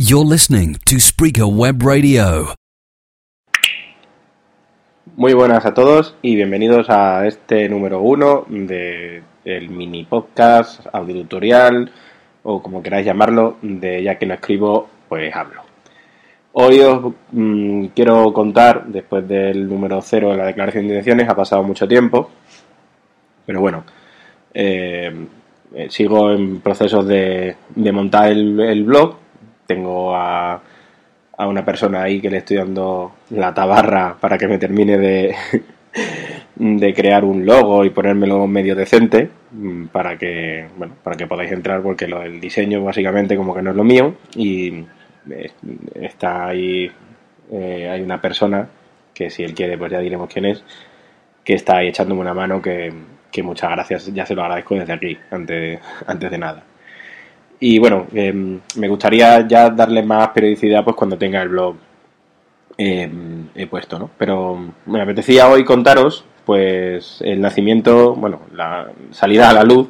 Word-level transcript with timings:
You're 0.00 0.24
listening 0.24 0.76
to 0.84 1.00
Spreaker 1.00 1.46
Web 1.46 1.82
Radio. 1.82 2.54
Muy 5.16 5.34
buenas 5.34 5.66
a 5.66 5.74
todos 5.74 6.14
y 6.22 6.36
bienvenidos 6.36 6.88
a 6.88 7.26
este 7.26 7.68
número 7.68 8.00
uno 8.00 8.46
de 8.48 9.24
el 9.44 9.68
mini 9.70 10.04
podcast, 10.04 10.86
audio 10.92 11.16
tutorial 11.22 11.90
o 12.44 12.62
como 12.62 12.80
queráis 12.80 13.06
llamarlo, 13.06 13.56
de 13.60 14.04
ya 14.04 14.16
que 14.16 14.26
no 14.26 14.34
escribo, 14.34 14.88
pues 15.08 15.34
hablo. 15.34 15.62
Hoy 16.52 16.78
os 16.78 17.12
mm, 17.32 17.86
quiero 17.86 18.32
contar, 18.32 18.86
después 18.86 19.26
del 19.26 19.68
número 19.68 20.00
cero 20.00 20.30
de 20.30 20.36
la 20.36 20.46
declaración 20.46 20.84
de 20.84 20.90
intenciones, 20.90 21.28
ha 21.28 21.34
pasado 21.34 21.64
mucho 21.64 21.88
tiempo, 21.88 22.30
pero 23.44 23.60
bueno, 23.60 23.82
eh, 24.54 25.26
eh, 25.74 25.88
sigo 25.90 26.30
en 26.30 26.60
procesos 26.60 27.04
de, 27.04 27.56
montar 27.92 28.30
el 28.30 28.84
blog, 28.84 29.16
tengo 29.68 30.16
a, 30.16 30.62
a 31.36 31.46
una 31.46 31.64
persona 31.64 32.02
ahí 32.02 32.20
que 32.20 32.30
le 32.30 32.38
estoy 32.38 32.56
dando 32.56 33.12
la 33.30 33.52
tabarra 33.52 34.16
para 34.18 34.38
que 34.38 34.48
me 34.48 34.58
termine 34.58 34.96
de, 34.96 35.36
de 36.56 36.94
crear 36.94 37.24
un 37.24 37.44
logo 37.44 37.84
y 37.84 37.90
ponérmelo 37.90 38.46
medio 38.46 38.74
decente 38.74 39.30
mm, 39.52 39.86
para 39.86 40.16
que 40.16 40.66
bueno 40.76 40.94
para 41.04 41.16
que 41.16 41.26
podáis 41.26 41.52
entrar 41.52 41.82
porque 41.82 42.08
lo 42.08 42.20
del 42.20 42.40
diseño 42.40 42.82
básicamente 42.82 43.36
como 43.36 43.54
que 43.54 43.62
no 43.62 43.70
es 43.70 43.76
lo 43.76 43.84
mío 43.84 44.16
y 44.34 44.84
eh, 45.30 45.50
está 45.94 46.46
ahí 46.46 46.90
eh, 47.52 47.88
hay 47.90 48.00
una 48.00 48.20
persona 48.20 48.68
que 49.12 49.28
si 49.28 49.44
él 49.44 49.54
quiere 49.54 49.76
pues 49.76 49.92
ya 49.92 50.00
diremos 50.00 50.32
quién 50.32 50.46
es 50.46 50.64
que 51.44 51.54
está 51.54 51.76
ahí 51.76 51.88
echándome 51.88 52.22
una 52.22 52.34
mano 52.34 52.62
que, 52.62 52.90
que 53.30 53.42
muchas 53.42 53.70
gracias 53.70 54.12
ya 54.14 54.24
se 54.24 54.34
lo 54.34 54.42
agradezco 54.42 54.76
desde 54.76 54.94
aquí 54.94 55.18
antes, 55.30 55.78
antes 56.06 56.30
de 56.30 56.38
nada 56.38 56.62
y 57.60 57.78
bueno, 57.78 58.06
eh, 58.14 58.32
me 58.76 58.88
gustaría 58.88 59.46
ya 59.46 59.70
darle 59.70 60.02
más 60.02 60.28
periodicidad 60.28 60.84
pues 60.84 60.96
cuando 60.96 61.18
tenga 61.18 61.42
el 61.42 61.48
blog 61.48 61.76
eh, 62.76 63.10
he 63.54 63.66
puesto, 63.66 63.98
¿no? 63.98 64.10
Pero 64.16 64.72
me 64.86 65.02
apetecía 65.02 65.48
hoy 65.48 65.64
contaros 65.64 66.24
pues 66.44 67.20
el 67.20 67.40
nacimiento, 67.40 68.14
bueno, 68.14 68.42
la 68.54 68.90
salida 69.10 69.50
a 69.50 69.52
la 69.52 69.64
luz 69.64 69.88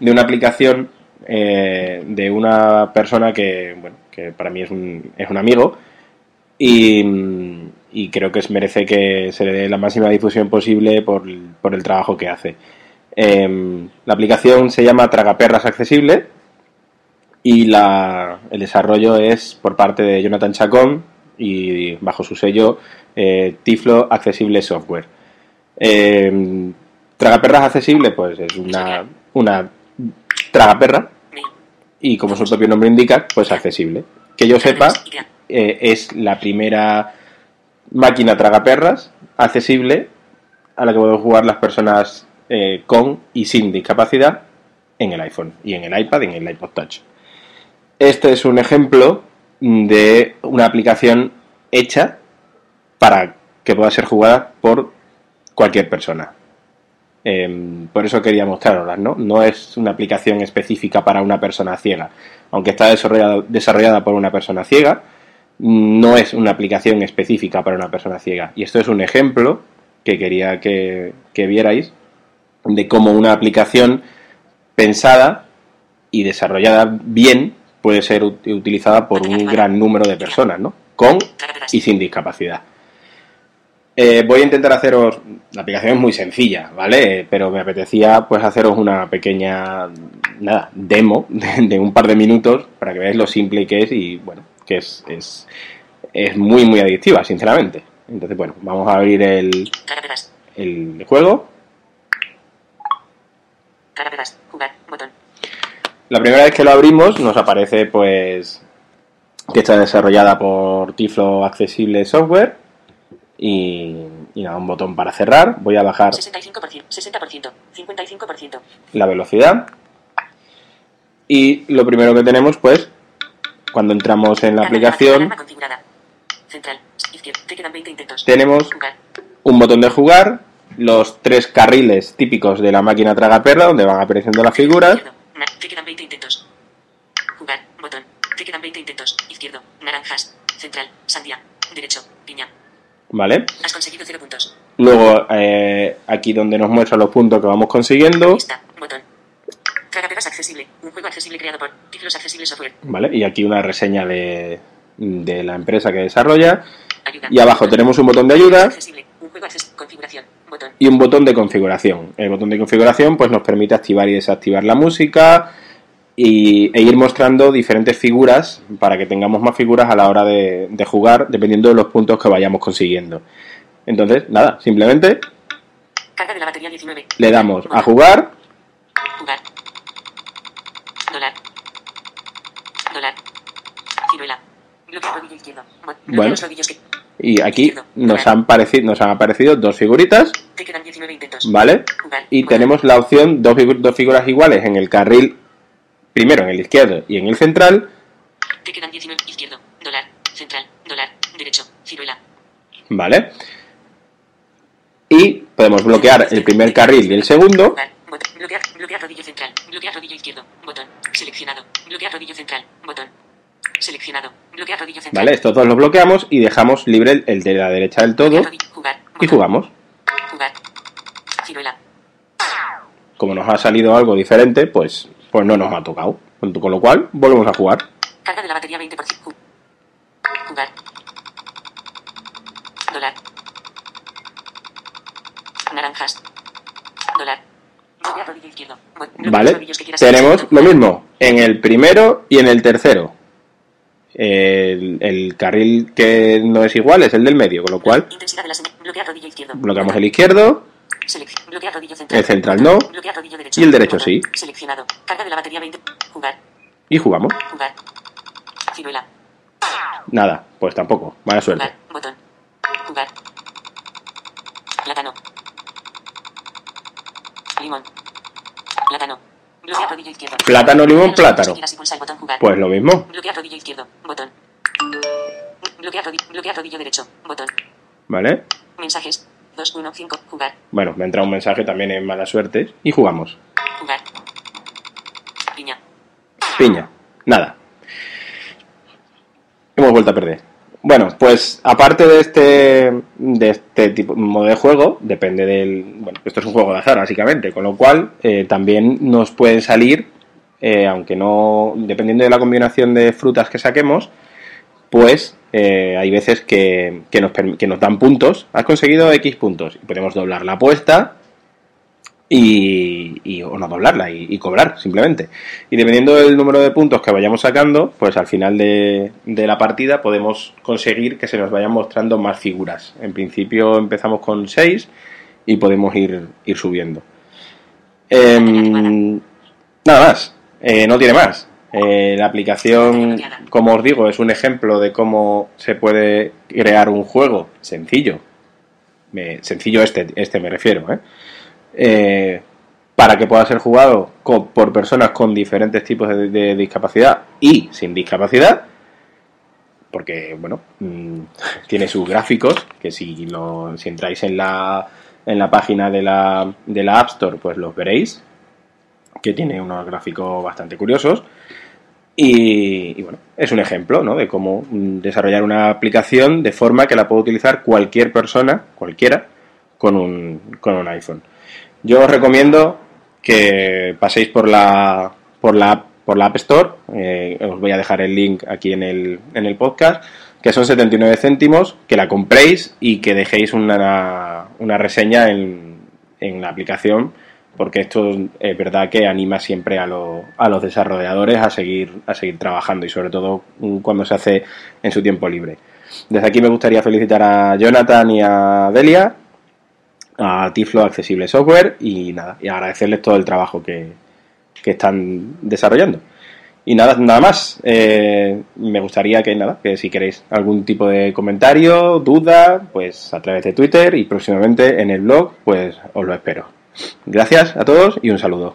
de 0.00 0.10
una 0.10 0.22
aplicación 0.22 0.88
eh, 1.26 2.02
de 2.06 2.30
una 2.30 2.92
persona 2.92 3.32
que, 3.32 3.76
bueno, 3.78 3.96
que 4.10 4.32
para 4.32 4.50
mí 4.50 4.62
es 4.62 4.70
un, 4.70 5.12
es 5.18 5.28
un 5.28 5.36
amigo 5.36 5.76
y, 6.56 7.04
y 7.92 8.08
creo 8.10 8.30
que 8.30 8.40
merece 8.50 8.86
que 8.86 9.30
se 9.32 9.44
le 9.44 9.52
dé 9.52 9.68
la 9.68 9.76
máxima 9.76 10.08
difusión 10.08 10.48
posible 10.48 11.02
por, 11.02 11.24
por 11.60 11.74
el 11.74 11.82
trabajo 11.82 12.16
que 12.16 12.28
hace. 12.28 12.54
Eh, 13.14 13.88
la 14.06 14.14
aplicación 14.14 14.70
se 14.70 14.84
llama 14.84 15.10
Tragaperras 15.10 15.66
Accesible 15.66 16.26
y 17.42 17.66
la, 17.66 18.40
el 18.50 18.60
desarrollo 18.60 19.16
es 19.16 19.54
por 19.60 19.76
parte 19.76 20.02
de 20.02 20.22
Jonathan 20.22 20.52
Chacón 20.52 21.04
y 21.38 21.96
bajo 21.96 22.22
su 22.22 22.36
sello 22.36 22.78
eh, 23.16 23.56
Tiflo 23.62 24.08
Accesible 24.10 24.62
Software. 24.62 25.06
Eh, 25.76 26.72
tragaperras 27.16 27.62
accesible, 27.62 28.10
pues 28.10 28.38
es 28.38 28.56
una, 28.56 29.04
una 29.34 29.70
tragaperra 30.50 31.10
y 32.00 32.16
como 32.16 32.36
su 32.36 32.44
propio 32.44 32.68
nombre 32.68 32.88
indica, 32.88 33.26
pues 33.32 33.52
accesible. 33.52 34.04
Que 34.36 34.48
yo 34.48 34.58
sepa, 34.58 34.92
eh, 35.48 35.78
es 35.80 36.12
la 36.14 36.38
primera 36.38 37.14
máquina 37.92 38.36
tragaperras 38.36 39.12
accesible 39.36 40.08
a 40.76 40.84
la 40.84 40.92
que 40.92 40.98
pueden 40.98 41.18
jugar 41.18 41.44
las 41.46 41.56
personas 41.56 42.26
eh, 42.48 42.82
con 42.86 43.20
y 43.32 43.44
sin 43.44 43.70
discapacidad 43.70 44.42
en 44.98 45.12
el 45.12 45.20
iPhone 45.20 45.52
y 45.62 45.74
en 45.74 45.84
el 45.84 46.00
iPad 46.00 46.22
y 46.22 46.24
en 46.24 46.32
el 46.32 46.50
iPod 46.50 46.70
Touch. 46.70 47.00
Este 48.02 48.32
es 48.32 48.44
un 48.44 48.58
ejemplo 48.58 49.22
de 49.60 50.34
una 50.42 50.64
aplicación 50.66 51.30
hecha 51.70 52.18
para 52.98 53.36
que 53.62 53.76
pueda 53.76 53.92
ser 53.92 54.06
jugada 54.06 54.54
por 54.60 54.92
cualquier 55.54 55.88
persona. 55.88 56.32
Eh, 57.24 57.86
por 57.92 58.04
eso 58.04 58.20
quería 58.20 58.44
mostraroslas, 58.44 58.98
¿no? 58.98 59.14
No 59.14 59.44
es 59.44 59.76
una 59.76 59.92
aplicación 59.92 60.40
específica 60.40 61.04
para 61.04 61.22
una 61.22 61.38
persona 61.38 61.76
ciega. 61.76 62.10
Aunque 62.50 62.70
está 62.70 62.88
desarrollada, 62.88 64.02
por 64.02 64.14
una 64.14 64.32
persona 64.32 64.64
ciega, 64.64 65.04
no 65.60 66.16
es 66.16 66.34
una 66.34 66.50
aplicación 66.50 67.02
específica 67.02 67.62
para 67.62 67.76
una 67.76 67.88
persona 67.88 68.18
ciega. 68.18 68.50
Y 68.56 68.64
esto 68.64 68.80
es 68.80 68.88
un 68.88 69.00
ejemplo 69.00 69.60
que 70.02 70.18
quería 70.18 70.58
que, 70.58 71.12
que 71.32 71.46
vierais 71.46 71.92
de 72.64 72.88
cómo 72.88 73.12
una 73.12 73.30
aplicación 73.30 74.02
pensada 74.74 75.46
y 76.10 76.24
desarrollada 76.24 76.98
bien 77.04 77.61
puede 77.82 78.00
ser 78.00 78.22
utilizada 78.24 79.08
por 79.08 79.26
un 79.26 79.44
gran 79.44 79.78
número 79.78 80.08
de 80.08 80.16
personas, 80.16 80.58
¿no? 80.58 80.72
Con 80.96 81.18
y 81.72 81.80
sin 81.80 81.98
discapacidad. 81.98 82.62
Eh, 83.94 84.24
voy 84.26 84.40
a 84.40 84.44
intentar 84.44 84.72
haceros, 84.72 85.20
la 85.52 85.62
aplicación 85.62 85.94
es 85.94 86.00
muy 86.00 86.12
sencilla, 86.12 86.70
¿vale? 86.74 87.26
Pero 87.28 87.50
me 87.50 87.60
apetecía 87.60 88.24
pues 88.26 88.42
haceros 88.42 88.78
una 88.78 89.10
pequeña, 89.10 89.88
nada, 90.40 90.70
demo 90.72 91.26
de, 91.28 91.66
de 91.68 91.78
un 91.78 91.92
par 91.92 92.06
de 92.06 92.16
minutos 92.16 92.66
para 92.78 92.94
que 92.94 93.00
veáis 93.00 93.16
lo 93.16 93.26
simple 93.26 93.66
que 93.66 93.80
es 93.80 93.92
y, 93.92 94.16
bueno, 94.16 94.44
que 94.64 94.78
es, 94.78 95.04
es, 95.08 95.46
es 96.12 96.36
muy, 96.38 96.64
muy 96.64 96.80
adictiva, 96.80 97.22
sinceramente. 97.22 97.82
Entonces, 98.08 98.36
bueno, 98.36 98.54
vamos 98.62 98.88
a 98.88 98.94
abrir 98.94 99.22
el, 99.22 99.70
el 100.56 101.04
juego. 101.06 101.48
Jugar, 104.50 104.72
botón. 104.88 105.08
La 106.12 106.20
primera 106.20 106.44
vez 106.44 106.52
que 106.54 106.62
lo 106.62 106.72
abrimos 106.72 107.18
nos 107.20 107.34
aparece 107.38 107.86
pues 107.86 108.62
que 109.50 109.60
está 109.60 109.78
desarrollada 109.78 110.38
por 110.38 110.92
Tiflo 110.92 111.42
Accesible 111.42 112.04
Software 112.04 112.54
y, 113.38 113.96
y 114.34 114.42
nada, 114.42 114.58
un 114.58 114.66
botón 114.66 114.94
para 114.94 115.10
cerrar. 115.10 115.56
Voy 115.60 115.76
a 115.76 115.82
bajar 115.82 116.12
65%, 116.12 116.82
60%, 116.90 117.50
55%. 117.74 118.60
la 118.92 119.06
velocidad 119.06 119.68
y 121.28 121.64
lo 121.72 121.86
primero 121.86 122.14
que 122.14 122.22
tenemos 122.22 122.58
pues 122.58 122.90
cuando 123.72 123.94
entramos 123.94 124.44
en 124.44 124.56
la 124.56 124.66
aplicación 124.66 125.14
Alarma 125.14 125.36
configurada. 125.36 125.80
Central, 126.46 126.78
izquierda. 127.14 127.40
Te 127.46 127.56
quedan 127.56 127.72
20 127.72 127.90
intentos. 127.90 128.22
tenemos 128.26 128.70
Jugar. 128.70 128.96
un 129.44 129.58
botón 129.58 129.80
de 129.80 129.88
jugar, 129.88 130.40
los 130.76 131.22
tres 131.22 131.46
carriles 131.46 132.14
típicos 132.16 132.60
de 132.60 132.70
la 132.70 132.82
máquina 132.82 133.14
tragaperra 133.14 133.64
donde 133.64 133.86
van 133.86 134.02
apareciendo 134.02 134.42
las 134.44 134.54
figuras 134.54 134.96
Izquierdo. 134.96 135.21
Te 135.60 135.68
quedan 135.68 135.84
20 135.84 136.02
intentos. 136.02 136.46
Jugar. 137.38 137.60
Botón. 137.80 138.04
Te 138.36 138.44
quedan 138.44 138.60
20 138.60 138.80
intentos. 138.80 139.16
Izquierdo. 139.28 139.62
Naranjas. 139.82 140.34
Central. 140.56 140.88
Sandía. 141.06 141.40
Derecho. 141.74 142.00
Piña. 142.24 142.48
¿vale? 143.10 143.44
Has 143.62 143.72
conseguido 143.72 144.04
0 144.06 144.18
puntos. 144.18 144.56
Luego 144.78 145.26
eh, 145.30 145.98
aquí 146.06 146.32
donde 146.32 146.58
nos 146.58 146.70
muestra 146.70 146.96
los 146.96 147.10
puntos 147.10 147.40
que 147.40 147.46
vamos 147.46 147.68
consiguiendo 147.68 148.34
Lista. 148.34 148.60
Botón. 148.78 149.02
Tragaperras 149.90 150.26
accesible. 150.26 150.66
Un 150.82 150.90
juego 150.90 151.08
accesible 151.08 151.38
creado 151.38 151.58
por 151.58 151.70
Tiflos 151.90 152.14
Accesible 152.16 152.46
Software. 152.46 152.72
¿vale? 152.82 153.14
Y 153.14 153.22
aquí 153.24 153.44
una 153.44 153.60
reseña 153.62 154.06
de, 154.06 154.58
de 154.96 155.42
la 155.42 155.54
empresa 155.54 155.92
que 155.92 155.98
desarrolla. 155.98 156.64
Ayuda. 157.04 157.28
Y 157.30 157.38
abajo 157.38 157.68
tenemos 157.68 157.98
un 157.98 158.06
botón 158.06 158.28
de 158.28 158.34
ayuda 158.34 158.64
Accesible. 158.64 159.04
Un 159.20 159.28
juego 159.30 159.46
accesible. 159.46 159.76
Configuración. 159.76 160.24
Botón. 160.52 160.70
y 160.78 160.86
un 160.86 160.98
botón 160.98 161.24
de 161.24 161.32
configuración. 161.34 162.12
El 162.18 162.28
botón 162.28 162.50
de 162.50 162.58
configuración 162.58 163.16
pues 163.16 163.30
nos 163.30 163.40
permite 163.42 163.74
activar 163.74 164.08
y 164.08 164.12
desactivar 164.12 164.62
la 164.64 164.74
música 164.74 165.52
y, 166.14 166.70
e 166.78 166.82
ir 166.82 166.94
mostrando 166.96 167.50
diferentes 167.50 167.96
figuras 167.98 168.62
para 168.78 168.98
que 168.98 169.06
tengamos 169.06 169.40
más 169.40 169.56
figuras 169.56 169.88
a 169.90 169.96
la 169.96 170.08
hora 170.10 170.24
de, 170.24 170.68
de 170.70 170.84
jugar 170.84 171.28
dependiendo 171.28 171.70
de 171.70 171.74
los 171.74 171.86
puntos 171.86 172.22
que 172.22 172.28
vayamos 172.28 172.60
consiguiendo. 172.60 173.22
Entonces, 173.86 174.28
nada, 174.28 174.58
simplemente 174.60 175.18
Carga 176.14 176.34
de 176.34 176.40
la 176.40 176.46
batería 176.46 176.68
19. 176.68 177.06
le 177.16 177.30
damos 177.30 177.66
a 177.70 177.80
jugar 177.82 178.32
Jugar. 179.18 179.38
Dólar. 181.12 181.32
Dólar. 182.92 183.14
Ciruela. 184.10 184.38
Bloqueo 184.88 185.10
rodillo 185.14 185.34
izquierdo. 185.36 185.62
Bot- 185.84 185.96
Bloquea 186.06 186.16
Bueno. 186.16 186.34
y 187.18 187.40
aquí 187.40 187.72
nos 187.94 188.26
han, 188.26 188.46
parecido, 188.46 188.84
nos 188.84 189.00
han 189.00 189.10
aparecido 189.10 189.56
dos 189.56 189.76
figuritas, 189.76 190.32
Te 190.56 190.64
quedan 190.64 190.82
19 190.82 191.12
intentos. 191.12 191.50
¿vale? 191.50 191.84
Jugar. 192.02 192.24
Y 192.30 192.42
Botón. 192.42 192.58
tenemos 192.58 192.84
la 192.84 192.98
opción 192.98 193.42
dos, 193.42 193.56
dos 193.78 193.96
figuras 193.96 194.26
iguales 194.28 194.64
en 194.64 194.76
el 194.76 194.88
carril, 194.88 195.36
primero 196.12 196.42
en 196.44 196.50
el 196.50 196.60
izquierdo 196.60 197.04
y 197.08 197.16
en 197.18 197.26
el 197.28 197.36
central, 197.36 197.88
Te 198.64 198.72
quedan 198.72 198.90
19. 198.90 199.20
Izquierdo. 199.26 199.58
Dólar. 199.82 200.04
Central. 200.32 200.66
Dólar. 200.86 201.08
Derecho. 201.36 201.64
Ciruela. 201.84 202.18
¿vale? 202.90 203.32
Y 205.08 205.34
podemos 205.56 205.84
bloquear 205.84 206.28
el 206.30 206.42
primer 206.42 206.72
carril 206.72 207.10
y 207.10 207.14
el 207.14 207.22
segundo, 207.24 207.70
Jugar. 207.70 207.90
Botón. 208.08 208.32
Bloquear. 208.38 208.60
Bloquear 208.76 209.02
rodillo 209.02 209.22
central. 209.22 209.50
Bloquear 209.70 209.94
rodillo 209.94 210.14
izquierdo. 210.16 210.44
Botón. 210.64 210.86
Seleccionado. 211.12 211.64
Bloquear 211.88 212.12
rodillo 212.12 212.34
central. 212.34 212.64
Botón. 212.84 213.06
Seleccionado. 213.78 214.32
Bloquear 214.52 214.78
rodillo 214.80 215.00
central. 215.00 215.24
¿vale? 215.24 215.34
Estos 215.34 215.54
dos 215.54 215.66
los 215.66 215.76
bloqueamos 215.76 216.26
y 216.30 216.40
dejamos 216.40 216.86
libre 216.86 217.24
el, 217.26 217.42
de 217.42 217.54
la 217.54 217.68
derecha 217.70 218.02
del 218.02 218.16
todo. 218.16 218.42
Jugar. 218.72 219.00
y 219.20 219.26
jugamos. 219.26 219.68
Ciruela. 221.44 221.76
Como 223.16 223.34
nos 223.34 223.48
ha 223.48 223.56
salido 223.56 223.96
algo 223.96 224.14
diferente, 224.14 224.66
pues, 224.66 225.08
pues 225.30 225.44
no 225.44 225.56
nos 225.56 225.72
ha 225.72 225.82
tocado. 225.82 226.18
Con 226.40 226.70
lo 226.70 226.80
cual, 226.80 227.08
volvemos 227.12 227.46
a 227.46 227.54
jugar. 227.54 227.78
Carga 228.22 228.42
de 228.42 228.48
la 228.48 228.54
batería 228.54 228.78
20%. 228.78 228.96
Ju- 229.24 229.34
Jugar. 230.48 230.68
Dólar. 232.92 233.14
Naranjas. 235.74 236.22
Dólar. 237.18 237.38
¿Vale? 239.30 239.66
Tenemos 239.98 240.46
lo 240.50 240.62
mismo 240.62 241.04
en 241.18 241.38
el 241.38 241.60
primero 241.60 242.26
y 242.28 242.38
en 242.40 242.48
el 242.48 242.60
tercero. 242.60 243.12
El, 244.14 244.98
el 245.00 245.36
carril 245.36 245.92
que 245.94 246.42
no 246.44 246.64
es 246.64 246.74
igual 246.76 247.02
es 247.04 247.14
el 247.14 247.24
del 247.24 247.34
medio, 247.36 247.62
con 247.62 247.72
lo 247.72 247.80
cual 247.80 248.06
bloqueamos 249.54 249.96
el 249.96 250.04
izquierdo, 250.04 250.64
Bloquear 251.48 251.74
rodillo 251.74 251.96
central. 251.96 252.18
el 252.20 252.24
central 252.26 252.62
no, 252.62 252.78
Bloquear 252.78 253.14
rodillo 253.16 253.36
derecho. 253.38 253.60
y 253.60 253.64
el 253.64 253.70
derecho 253.72 253.98
sí. 253.98 254.20
Seleccionado. 254.34 254.86
Carga 255.04 255.24
de 255.24 255.30
la 255.30 255.36
batería 255.36 255.60
20. 255.60 255.78
Jugar. 256.12 256.38
y 256.88 256.98
jugamos. 256.98 257.32
Jugar. 257.50 257.74
Ciruela. 258.74 259.04
Nada, 260.08 260.44
pues 260.58 260.74
tampoco. 260.74 261.16
Mala 261.24 261.40
suerte. 261.40 261.64
Jugar. 261.64 261.76
Botón. 261.92 262.14
Jugar. 262.86 263.08
Plátano. 264.84 265.14
Limón. 267.60 267.82
Plátano. 268.88 269.18
Bloquear 269.62 269.90
rodillo 269.90 270.10
izquierdo. 270.10 270.36
Plátano, 270.44 270.84
limón, 270.86 271.12
plátano. 271.14 271.54
Pues 272.40 272.58
lo 272.58 272.68
mismo, 272.68 273.04
Bloquear 273.04 273.36
rodillo 273.36 273.56
izquierdo. 273.56 273.86
Botón. 274.04 274.30
Bloquear, 275.78 276.04
rodi- 276.04 276.28
bloquear 276.28 276.56
rodillo 276.56 276.78
derecho. 276.78 277.06
Botón. 277.26 277.46
¿vale? 278.08 278.44
Mensajes. 278.78 279.26
215. 279.56 280.26
Jugar. 280.28 280.54
Bueno, 280.70 280.94
me 280.96 281.04
entra 281.04 281.22
un 281.22 281.30
mensaje 281.30 281.64
también 281.64 281.90
en 281.90 282.04
mala 282.04 282.26
suerte 282.26 282.72
y 282.82 282.90
jugamos. 282.90 283.38
Jugar. 283.80 284.00
Piña. 285.56 285.78
Piña. 286.58 286.88
Nada. 287.26 287.56
Hemos 289.76 289.92
vuelto 289.92 290.10
a 290.10 290.14
perder. 290.14 290.52
Bueno, 290.84 291.08
pues 291.16 291.60
aparte 291.62 292.08
de 292.08 292.20
este 292.20 292.92
de 293.16 293.50
este 293.50 293.90
tipo 293.90 294.16
modo 294.16 294.46
de 294.46 294.56
juego, 294.56 294.98
depende 295.00 295.46
del. 295.46 295.84
Bueno, 295.98 296.20
esto 296.24 296.40
es 296.40 296.46
un 296.46 296.52
juego 296.52 296.72
de 296.72 296.80
azar, 296.80 296.98
básicamente, 296.98 297.52
con 297.52 297.62
lo 297.62 297.76
cual 297.76 298.12
eh, 298.22 298.46
también 298.48 298.98
nos 299.00 299.30
pueden 299.30 299.62
salir, 299.62 300.08
eh, 300.60 300.86
aunque 300.88 301.14
no. 301.14 301.74
dependiendo 301.76 302.24
de 302.24 302.30
la 302.30 302.38
combinación 302.40 302.94
de 302.94 303.12
frutas 303.12 303.48
que 303.48 303.58
saquemos, 303.58 304.10
pues 304.90 305.36
eh, 305.52 305.96
hay 305.98 306.10
veces 306.10 306.40
que, 306.40 307.02
que, 307.10 307.20
nos, 307.20 307.32
que 307.32 307.66
nos 307.66 307.78
dan 307.80 307.98
puntos. 307.98 308.46
Has 308.52 308.64
conseguido 308.64 309.12
X 309.12 309.36
puntos. 309.36 309.76
Y 309.82 309.86
podemos 309.86 310.14
doblar 310.14 310.44
la 310.44 310.52
apuesta 310.52 311.16
y, 312.28 313.20
y- 313.24 313.42
o 313.42 313.58
no 313.58 313.68
doblarla 313.68 314.10
y, 314.10 314.26
y 314.30 314.38
cobrar 314.38 314.78
simplemente. 314.80 315.28
Y 315.70 315.76
dependiendo 315.76 316.14
del 316.14 316.36
número 316.36 316.60
de 316.60 316.70
puntos 316.70 317.02
que 317.02 317.10
vayamos 317.12 317.42
sacando, 317.42 317.92
pues 317.98 318.16
al 318.16 318.26
final 318.26 318.56
de, 318.56 319.12
de 319.26 319.46
la 319.46 319.58
partida 319.58 320.00
podemos 320.00 320.54
conseguir 320.62 321.18
que 321.18 321.28
se 321.28 321.36
nos 321.38 321.50
vayan 321.50 321.70
mostrando 321.72 322.16
más 322.18 322.38
figuras. 322.38 322.94
En 323.02 323.12
principio 323.12 323.76
empezamos 323.76 324.20
con 324.20 324.48
6 324.48 324.88
y 325.44 325.56
podemos 325.58 325.94
ir, 325.94 326.26
ir 326.46 326.56
subiendo. 326.56 327.02
Em, 328.08 329.20
nada 329.84 330.06
más, 330.08 330.34
Eh, 330.64 330.86
no 330.86 330.96
tiene 330.96 331.12
más. 331.14 331.48
Eh, 331.72 332.16
la 332.18 332.26
aplicación, 332.26 333.18
como 333.48 333.74
os 333.74 333.82
digo, 333.82 334.08
es 334.08 334.18
un 334.18 334.30
ejemplo 334.30 334.78
de 334.78 334.92
cómo 334.92 335.48
se 335.56 335.74
puede 335.74 336.32
crear 336.46 336.88
un 336.88 337.04
juego 337.04 337.48
sencillo. 337.60 338.18
Sencillo 339.40 339.82
este, 339.82 340.06
este 340.16 340.40
me 340.40 340.48
refiero, 340.48 340.90
¿eh? 340.92 340.98
eh, 341.74 342.42
para 342.94 343.16
que 343.16 343.26
pueda 343.26 343.44
ser 343.44 343.58
jugado 343.58 344.10
por 344.22 344.72
personas 344.72 345.10
con 345.10 345.34
diferentes 345.34 345.84
tipos 345.84 346.08
de, 346.08 346.54
discapacidad 346.54 347.22
y 347.40 347.68
sin 347.72 347.94
discapacidad, 347.94 348.62
porque, 349.90 350.36
bueno, 350.38 350.60
mm, 350.78 351.20
tiene 351.66 351.88
sus 351.88 352.08
gráficos, 352.08 352.66
que 352.80 352.90
si, 352.90 353.26
lo, 353.26 353.76
si 353.76 353.88
entráis 353.88 354.22
en 354.22 354.36
la, 354.36 354.86
en 355.26 355.38
la 355.38 355.50
página 355.50 355.90
de 355.90 356.02
la, 356.02 356.54
de 356.66 356.82
la 356.82 357.00
App 357.00 357.08
Store, 357.08 357.36
pues 357.36 357.56
los 357.56 357.74
veréis, 357.74 358.22
que 359.22 359.34
tiene 359.34 359.60
unos 359.60 359.86
gráficos 359.86 360.42
bastante 360.42 360.76
curiosos. 360.76 361.22
Y, 362.14 363.02
bueno, 363.02 363.18
es 363.36 363.52
un 363.52 363.60
ejemplo 363.60 364.02
¿no? 364.02 364.16
de 364.16 364.28
cómo 364.28 364.64
mm, 364.70 365.00
desarrollar 365.00 365.42
una 365.42 365.70
aplicación 365.70 366.42
de 366.42 366.52
forma 366.52 366.86
que 366.86 366.94
la 366.94 367.08
pueda 367.08 367.22
utilizar 367.22 367.62
cualquier 367.62 368.12
persona, 368.12 368.64
cualquiera, 368.74 369.26
con 369.78 369.96
un, 369.96 370.40
con 370.60 370.74
un 370.74 370.88
iPhone. 370.88 371.22
Yo 371.82 372.00
os 372.00 372.10
recomiendo 372.10 372.78
que 373.22 373.96
paséis 373.98 374.28
por 374.28 374.48
la, 374.48 375.12
por 375.40 375.56
la, 375.56 375.84
por 376.04 376.18
la 376.18 376.26
App 376.26 376.36
Store, 376.36 376.70
eh, 376.94 377.38
os 377.40 377.58
voy 377.58 377.72
a 377.72 377.76
dejar 377.76 378.00
el 378.00 378.14
link 378.14 378.44
aquí 378.46 378.72
en 378.72 378.82
el, 378.82 379.20
en 379.34 379.46
el 379.46 379.56
podcast, 379.56 380.04
que 380.42 380.52
son 380.52 380.66
79 380.66 381.16
céntimos, 381.16 381.76
que 381.86 381.96
la 381.96 382.08
compréis 382.08 382.76
y 382.80 382.98
que 382.98 383.14
dejéis 383.14 383.52
una, 383.52 384.48
una 384.58 384.76
reseña 384.76 385.30
en, 385.30 385.76
en 386.20 386.40
la 386.40 386.50
aplicación, 386.50 387.12
porque 387.56 387.80
esto 387.82 388.10
es 388.40 388.56
verdad 388.58 388.88
que 388.88 389.06
anima 389.06 389.38
siempre 389.38 389.78
a, 389.78 389.86
lo- 389.86 390.24
a 390.36 390.48
los 390.48 390.62
desarrolladores 390.62 391.36
a 391.38 391.50
seguir, 391.50 391.92
a 392.06 392.14
seguir 392.14 392.38
trabajando 392.38 392.86
y 392.86 392.88
sobre 392.88 393.10
todo 393.10 393.42
cuando 393.82 394.04
se 394.04 394.14
hace 394.14 394.42
en 394.82 394.90
su 394.92 395.02
tiempo 395.02 395.28
libre. 395.28 395.56
Desde 396.08 396.26
aquí 396.26 396.40
me 396.40 396.48
gustaría 396.48 396.82
felicitar 396.82 397.22
a 397.22 397.56
Jonathan 397.56 398.10
y 398.10 398.20
a 398.22 398.70
Delia, 398.72 399.14
a 400.18 400.50
Tiflo 400.54 400.82
Accesible 400.82 401.28
Software 401.28 401.76
y 401.80 402.12
nada, 402.12 402.36
y 402.40 402.48
agradecerles 402.48 403.02
todo 403.02 403.16
el 403.16 403.24
trabajo 403.24 403.62
que, 403.62 403.88
que 404.62 404.70
están 404.72 405.36
desarrollando. 405.42 406.00
Y 406.64 406.74
nada, 406.76 406.94
nada 406.96 407.20
más. 407.20 407.58
Eh, 407.64 408.40
me 408.56 408.78
gustaría 408.80 409.20
que 409.22 409.34
nada, 409.34 409.58
que 409.62 409.76
si 409.76 409.90
queréis 409.90 410.22
algún 410.30 410.64
tipo 410.64 410.86
de 410.86 411.12
comentario, 411.12 411.98
duda, 411.98 412.62
pues 412.72 413.12
a 413.12 413.20
través 413.20 413.42
de 413.42 413.52
Twitter 413.52 413.94
y 413.96 414.04
próximamente 414.04 414.80
en 414.80 414.90
el 414.90 415.00
blog, 415.00 415.32
pues 415.44 415.76
os 415.92 416.06
lo 416.06 416.14
espero. 416.14 416.46
Gracias 417.06 417.56
a 417.56 417.64
todos 417.64 417.98
y 418.02 418.10
un 418.10 418.18
saludo. 418.18 418.54